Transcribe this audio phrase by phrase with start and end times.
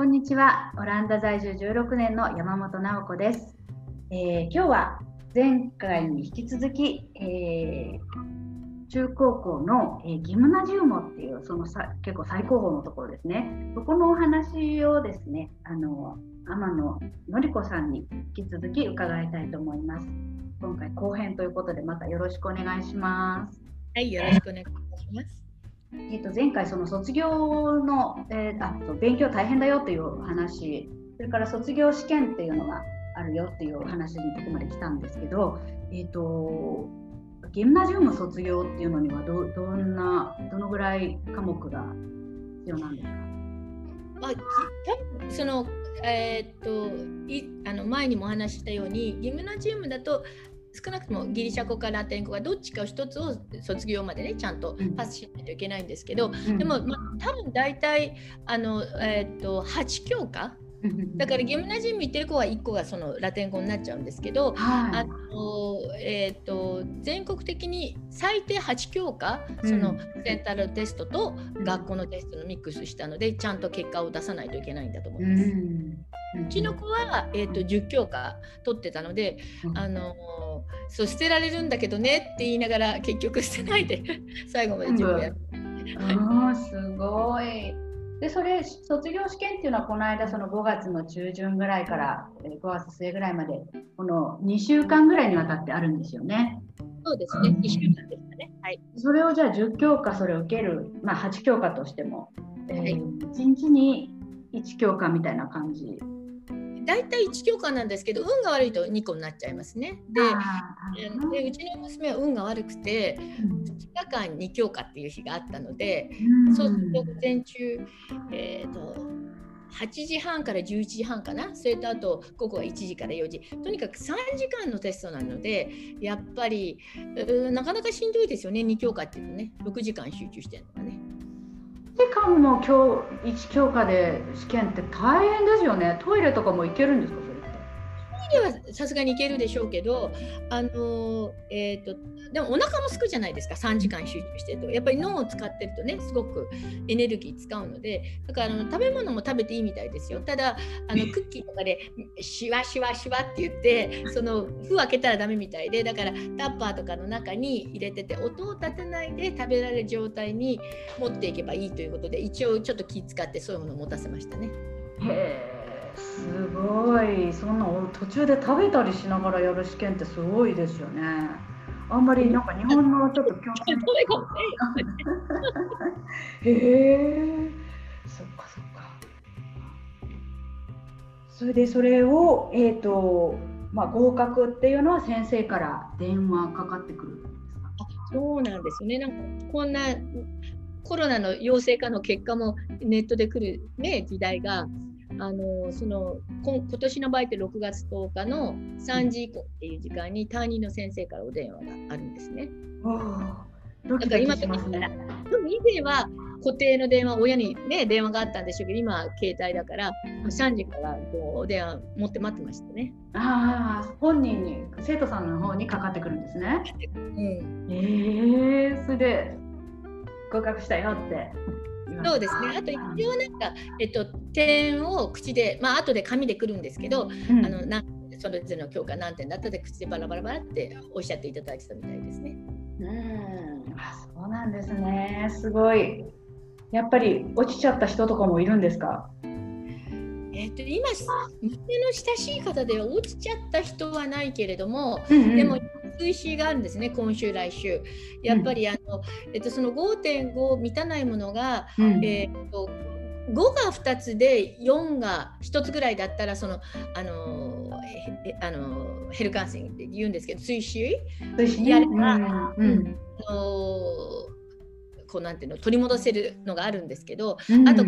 [0.00, 0.72] こんにちは。
[0.78, 3.54] オランダ在住16年の山本直子です。
[4.10, 4.98] えー、今日は
[5.34, 13.72] 前回に引き続き、えー、中高校の、えー、ギムナジウムっていうそのさ結構最高峰のところですね。
[13.74, 16.98] そこのお話をですね、あの天野
[17.28, 20.06] の子さんに引き続き伺いたいと思います。
[20.62, 23.60] 今回後編ということでまたよろしくお願いします。
[23.94, 25.49] はい、よろしくお願いします。
[25.92, 27.28] えー、と前回その卒業
[27.82, 32.82] の、えー、あ勉強大変だよという話それから卒業試験っていうのが
[33.16, 35.58] あるよっていう話にここまで来たんですけど、
[35.90, 36.88] えーと、
[37.52, 41.80] ギムナジウム卒業っていうのにはどどんなどのぐらい科目が
[42.60, 43.30] 必要なんですか？
[44.22, 45.66] あその
[46.04, 46.88] えー、っと
[47.30, 50.24] いあの前にも話したようにギムナジウムだと
[50.72, 60.56] 少なくともギリシャ語かラテン語がどっちか一つを卒業までねちゃんとパスしないといけないんですけど、うん、でも、まあ、多分大体あの、えー、っと8教科
[61.16, 65.14] だからギムナジウム行ってる子は1個がそのラテン語になっちゃうんですけど、はい、あの
[65.98, 75.44] えーと、全国的に最低8教科、うん、そのセンタルテストと学校のテストのミックスしたのでちゃんと結果を出さないといけないんだと思います。
[76.36, 80.16] うん、ちの子は、えーと、10教科取ってたので、うん、あの
[80.88, 84.02] そう捨てられるんだけどねって言いながら結局捨てないで
[84.50, 85.36] 最後まで自分やる。
[85.98, 87.89] あすごい。
[88.20, 93.62] でそれ卒業試験っていうのはこの間その5月の中旬ぐらいから5月末ぐらいまで
[93.96, 96.62] この2週間ぐらいにわたってあるんですよね。
[97.02, 98.52] そうですね、2週間でしたね。
[98.60, 102.30] はい、それをじゃあ10教科それを受ける、まあ、8教科としても、
[102.68, 104.10] えーはい、1日に
[104.52, 105.98] 1教科みたいな感じ
[106.84, 110.02] 大体1教科なんですけど運が悪いと2個になっちゃいますね。
[110.10, 110.22] で
[111.32, 116.10] でうちの娘は運が悪くて2日間2教科っていう日があったので、
[116.46, 117.86] うん、そうすると午前中、
[118.32, 118.96] えーと、
[119.72, 121.54] 8時半から11時半かな？
[121.54, 123.40] それとあと午後は1時から4時。
[123.62, 125.70] とにかく3時間のテストなので
[126.00, 126.78] やっぱり
[127.52, 129.52] なかなかしんどいですよね2教科っていうとね。
[129.64, 130.89] 6時間集中してるのがね。
[132.10, 135.98] 時間の教1教科で試験って大変ですよね。
[136.02, 137.19] トイレとかも行けるんですか？
[138.30, 140.10] トイレはさすがに行けるでしょうけど、
[140.50, 141.96] あのえーと、
[142.32, 144.70] でもお腹もすくじゃないですか3時間集中してると。
[144.70, 146.48] やっぱり脳を使ってるとねすごく
[146.88, 148.20] エネルギー使うので。
[148.26, 150.20] だからあの食べ物も食べていいみたいですよ。
[150.20, 150.56] ただ
[150.88, 155.82] あのクッキーとかでシワシワシワって言ってその封開けたらダメみたいで。
[155.82, 156.18] だからタ
[156.54, 160.60] ッパーとかの中に入れてて音を立てないで食べられる状態に
[160.98, 164.50] 持っていけばいいということで一応ちょっと気使ってそういうものを持たせましたね。
[165.94, 171.02] すごいそんな途中で食べたりしながらやる試験ってすごいですよね。
[171.88, 173.62] あんまりなんか日本のちょっと共通
[176.42, 177.50] へえ
[178.06, 178.82] そっかそっか。
[181.28, 183.34] それでそれをえっ、ー、と
[183.72, 187.88] まあ合格っていうのは先生から電話かかってくるんですか？
[188.12, 188.98] そうなんですよね。
[188.98, 189.16] なんか
[189.52, 189.80] こんな
[190.84, 194.66] コロナの陽性化の結果もネットで来るね時代が
[195.20, 202.48] あのその今年の場合って6月10日の3時以降っていう時間に担任の先生からお電話があるんですね。
[203.86, 204.96] だから今とったら、で
[205.36, 206.08] も以前は
[206.42, 209.90] 固定の電話、親にね、電話があったんでしょうけど、今は携帯だから、
[210.24, 212.92] 3時からこうお電話持って待ってましたね。
[213.14, 216.62] ああ、本人に、生徒さんの方にかかってくるんですね。
[216.94, 219.34] うん、ええー、それで
[220.32, 221.32] 合格したよって。
[222.04, 222.56] そうですね。
[222.56, 227.82] あと一応なんか、えっと、点を口で、まあ後で紙でくるんですけど、うん、あのな
[228.18, 232.36] それぞれの教科何点だったで口でバラバラバラっておっしゃっていただいてたみたいですね。
[232.80, 235.28] うん、あそうなんですね。
[235.30, 236.04] すごい。
[236.70, 239.10] やっぱり落ちちゃった人とかもいるんですか？
[240.32, 240.88] えっと今
[241.42, 245.58] 娘の親しい方では落ちちゃった人はないけれども、うんうん、でも
[246.00, 247.82] 追試があるんですね今週来週。
[248.22, 249.02] やっぱりあの、
[249.34, 252.70] えっと、その5.5満たないものが、うん、えっと
[253.28, 256.60] 5が2つで4が1つぐらいだったらその
[256.94, 257.70] あの
[258.40, 260.98] あのヘルカンセンって言うんですけど追試
[261.64, 262.14] やれば、
[262.56, 262.64] うん。
[262.64, 264.39] うん、あの
[265.10, 267.84] こうなんていうの取り戻せるのがあるんですけど、うん、あと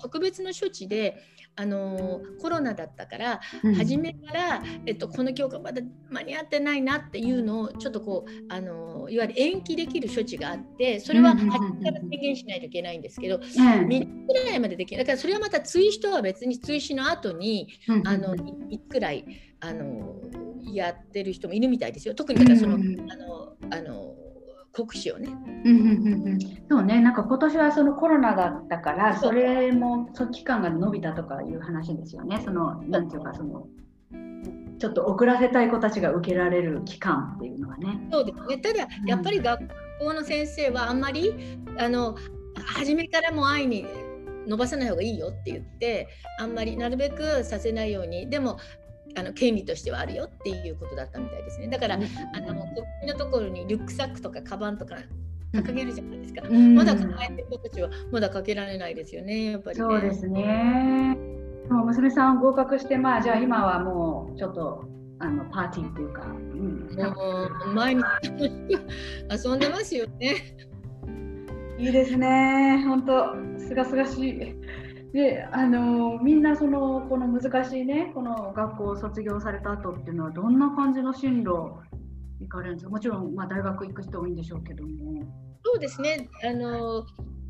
[0.00, 1.22] 特別の処置で
[1.54, 19.24] あのコロナだったから、うん、初めから、えっと、この教科まだ間に合ってないなっていうのをちょっとこうあのいわゆる延期できる処置があってそれは初めから宣言しないといけないんですけど、うん、3つぐらいまでできるだからそれはまた追試とは別に追試の後に、うん、あの3つくらい
[19.60, 20.16] あの
[20.72, 22.14] やってる人もいるみたいですよ。
[22.14, 24.14] 特にだからその、あのあの
[24.72, 25.28] 酷使をね。
[25.64, 26.38] うんうんうんうん、
[26.68, 32.40] そうねなんか今年はそのコロナだったからそれもそ期間が伸びたとかいう話ですよね。
[32.44, 33.66] そのなんていうかその
[34.78, 38.08] ちょっと遅らせたい子たちが受けられる期間っていうのはね。
[38.12, 39.68] そうですねただやっぱり学
[40.00, 41.34] 校の先生はあんまり
[41.76, 42.16] あの
[42.54, 43.86] 初めからもう愛に
[44.46, 48.58] 伸ばさない方がいいよって言ってあんまりなるべくさせないようにでも
[49.18, 51.68] あの権利としてはあるよっていうことだったみたいですね。
[51.68, 51.98] だから、あ
[52.40, 52.66] の
[53.00, 54.96] 国のところにリュックサックとかカバンとか
[55.52, 61.16] 掲げるじゃないですか、うん、まだ抱えてる子たちはまだかけられないですよねやっぱり、ね、そうですね。
[61.70, 64.84] もう娘さん合格してまあじゃあ今はもうちょっと
[65.18, 68.02] あのパーティーっていうか、うん、もう毎日
[69.44, 70.36] 遊んでますよね。
[71.78, 72.82] いいですね。
[72.86, 74.54] 本当すがすがしい
[75.12, 81.76] であのみんなそのこの難しいねこの学校を卒業された後っていうのはどんな感じの進路
[82.40, 82.90] 行かれるんですか？
[82.90, 85.22] もちろん、まあ、大学行く人多いんでしょうけども。
[85.64, 86.28] そうですね。
[86.44, 87.04] あの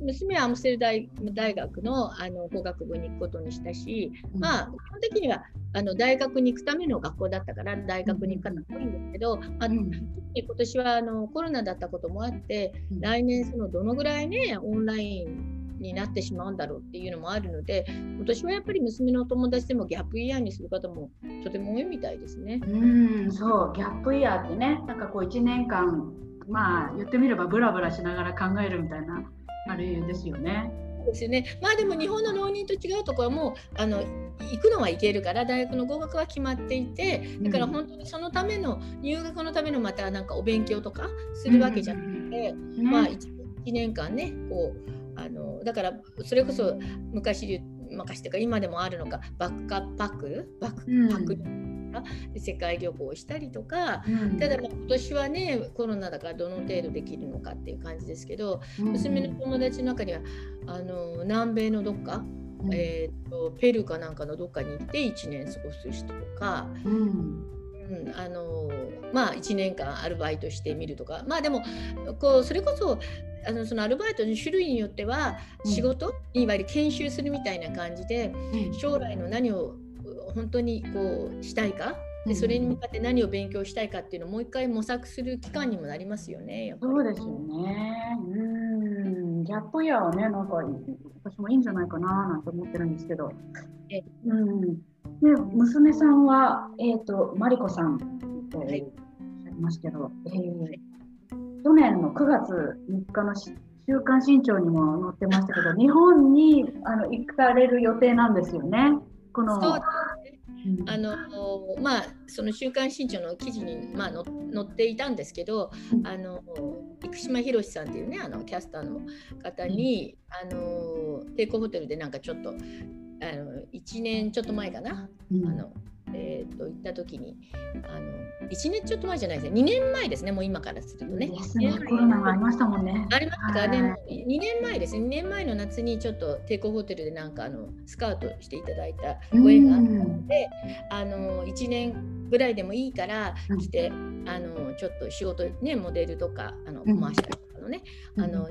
[0.00, 10.02] 娘はアムステル大大学のあの法学部に行くことにしたし、うん、まあ基本的にはあの大学に行くための学校だったから大学に行く方多いんですけど、うん、まあ、特に
[10.44, 15.53] 今年はあのコロナだったこともあって、うん、来年そのどのぐらいねオンライン
[15.84, 21.10] になってしまうんだろうっていうのもあるので今年はやっぱり娘のお友達でもギャップイヤーにする方も
[21.42, 22.60] とても多いみたいですね。
[22.66, 22.76] う
[23.26, 26.12] んそうギャップイヤーってねなんかこう1年間
[26.48, 29.22] まあ言ってみればブラブラしながら考えるみたいな
[29.68, 30.72] あれですよね。
[31.06, 31.58] ですよね。
[31.60, 43.18] まあでも日本の浪人と違うところはもうあの行くのは行けるから大学の合格は決まっていてだから本当にそのための、入学のためのまたなんかお勉強とかするわけじゃなくて、うん、まあ 1,
[43.66, 45.92] 1年間ねこうあのだから
[46.24, 46.78] それこそ
[47.12, 50.56] 昔昔というか今でもあるのかバックパック？
[50.60, 50.78] バック
[51.10, 51.74] パック、うん。
[52.36, 60.20] 世界旅行したりとか、うん、ただまあ今年はねコロナだからどの程度できるのかっていう感じですけど、うん、娘の友達の中には
[60.66, 62.24] あの南米のどっか、
[62.64, 66.68] うん、えーと、ペルーかなんかのどっかに行って1年過ごす人とか。
[66.84, 67.63] うん
[68.16, 68.70] あの
[69.12, 71.62] まあ、1年間アルバイトしてみるとかまあでも
[72.18, 72.98] こうそれこそ
[73.46, 79.76] あのそのアルバイトの種類によっては仕事、うん、いわゆる研修するみたいな感じで、うん、将来の何を
[80.34, 81.94] 本当にこうしたいか
[82.26, 86.74] でそれに向かって何を勉強したいかっていうのをもう一回模索する期間にもなりますよね。
[86.80, 88.18] そうですよね。
[88.26, 89.44] うん。
[89.44, 90.54] ギャップイヤーはね、なんか
[91.22, 93.30] 私もいいんじゃないかななんて思ってるんですけど。
[93.90, 94.78] えうん。
[95.24, 97.98] で娘さんはえっ、ー、とマリコさん
[98.50, 98.84] とおっしゃい
[99.58, 100.94] ますけど、はい、えー
[101.64, 102.52] 去年の9月
[102.90, 108.98] 3日の週刊新潮にも載ってましたけど、 日本にあの行かれる予定なんですよね？
[109.32, 109.80] このあ
[110.98, 111.16] の
[111.80, 114.22] まあその週刊新潮の記事に、まあ、載
[114.62, 116.42] っていたんですけど、うん、あの
[117.00, 119.00] 生島博さんっていうねあのキャスターの
[119.42, 122.54] 方に、うん、あの帝国ホテルでなんかちょっと
[123.32, 125.72] あの1年ちょっと前かな、うん、あの
[126.16, 127.36] えーと、行った時に
[127.88, 129.60] あの1年ちょっと前じゃないですね。
[129.60, 131.28] 2年前ですねもう今からするとね。
[131.88, 133.06] コロナがありましたもんね。
[133.10, 133.60] ありました。
[133.62, 135.06] かね2年前ですね。
[135.06, 140.48] 2年前の夏にちょっと帝国ホテルでなんかあのスカウトしていただいたご縁があったので、
[140.90, 143.90] あの1年ぐらいでもいいから来て、
[144.26, 147.22] あのちょっと仕事ねモデルとかあのコマーシ
[147.64, 147.82] のね、
[148.16, 148.46] あの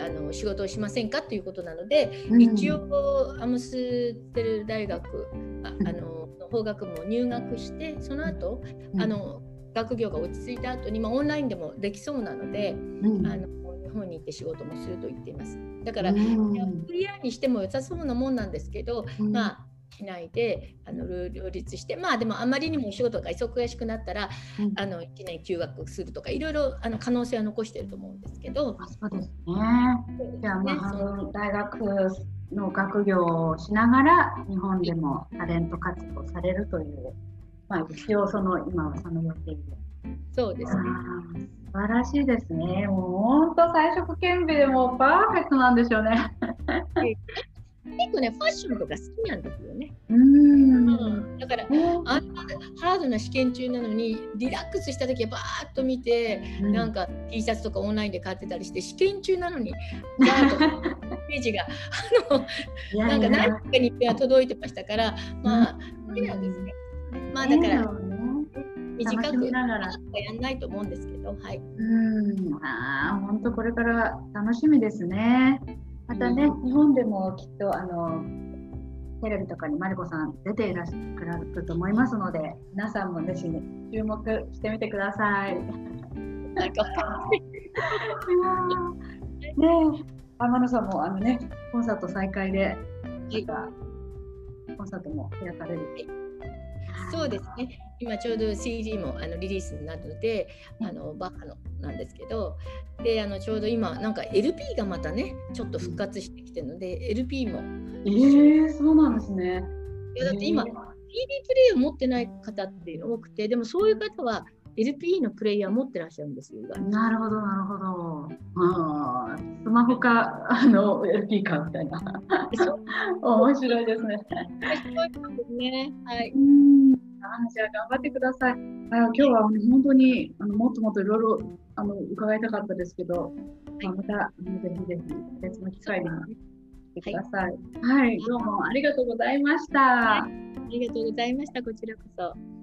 [0.00, 5.26] あの仕事をしませんかということなので、一応アムステル大学
[5.64, 8.62] ああの法学部も入学してその後、
[8.94, 9.42] うん、あの
[9.74, 13.46] 学業が落ち着いた後に、まあ、オンラインでもできそうなので、うん、あの
[13.82, 15.58] 日本に行って仕事もすると言っています。
[15.84, 24.28] だから、うん、クリアにしても良さそうなもんなんですけど、まあしないであの両立してまあでもあまりにもお仕事が忙しくなったら、
[24.60, 28.76] うん、あの1年休学するとかいろいろあの可能性は残してると思うんですけど。
[28.80, 29.32] あそうですね。
[30.40, 31.78] じゃあ、まあ、大学
[32.52, 37.12] の学業をしながら日本でもタレント活動されるという、
[37.68, 39.62] まあ、一応その今はその予定で。
[40.32, 40.82] そうですね。
[41.66, 42.86] 素晴らしいですね。
[42.86, 46.34] もう本当彩色兼備でもパーフェクトなんですよね。
[47.98, 49.92] 結構ね、ファッションとか好きなんですよね。
[50.08, 52.42] うん、だから、あんな
[52.80, 59.72] ハードな試験中なのに、リラックスした時はバーッと見て、うん、なんか T シャツとかオンラインで買ってたりして、試験中なのに、
[60.20, 61.66] バーッとページが、
[62.30, 62.34] あ
[62.94, 65.78] の、なんか何かには届いてましたから、まあ、
[66.08, 66.72] 好きなんですね。
[67.34, 67.92] まあ、だから、
[68.98, 71.58] 短くやんないと思うんですけど、はい。
[71.58, 75.60] うん、ああ、本当これから楽しみですね。
[76.08, 78.24] またね、日本でもきっとあの
[79.22, 80.96] テレビとかにマリコさん出ていらっしゃ
[81.36, 83.60] ると思いますので皆さんもぜひ、ね、
[83.92, 85.60] 注目してみてください。
[86.54, 86.84] なんか
[89.56, 90.04] ね
[90.38, 91.38] 天野さんもあのね
[91.72, 92.76] コンサート再開で、
[94.76, 96.27] コンサートも開かれる。
[97.10, 97.80] そうですね。
[98.00, 100.48] 今ちょうど CD もあのリリースになるので、
[100.80, 102.56] あのバッハのなんですけど、
[103.02, 107.58] であのちょうど今なんか LP がまたねちょっと復活してきてるので、LP も。
[107.58, 109.62] えー、そうなんですね。
[110.14, 110.72] いやだって今、CD
[111.46, 114.46] プレイヤー持ってない方って多くて、でもそういう方は
[114.78, 116.62] LP のプレイヤー持ってらっしゃるんですよ。
[116.62, 118.28] なるほど、なるほど。
[118.56, 122.00] あスマホかあの LP かみたいな。
[123.20, 124.16] 面白いですね。
[125.50, 125.92] ね。
[126.04, 126.30] はい。
[126.30, 126.92] うん
[127.52, 128.52] じゃあ頑張ってください。
[128.52, 131.40] あ今日は本当にあのもっともっといろいろ
[131.74, 133.34] あの伺いたかったですけど、
[133.82, 134.32] まあ、また
[134.62, 136.06] ぜひぜひ別の機会に
[136.94, 137.42] 来てください。
[137.42, 140.22] はい、はい、どうもありがとうございました。
[140.22, 140.28] あ
[140.68, 141.62] りがとうございました。
[141.62, 142.57] こちらこそ。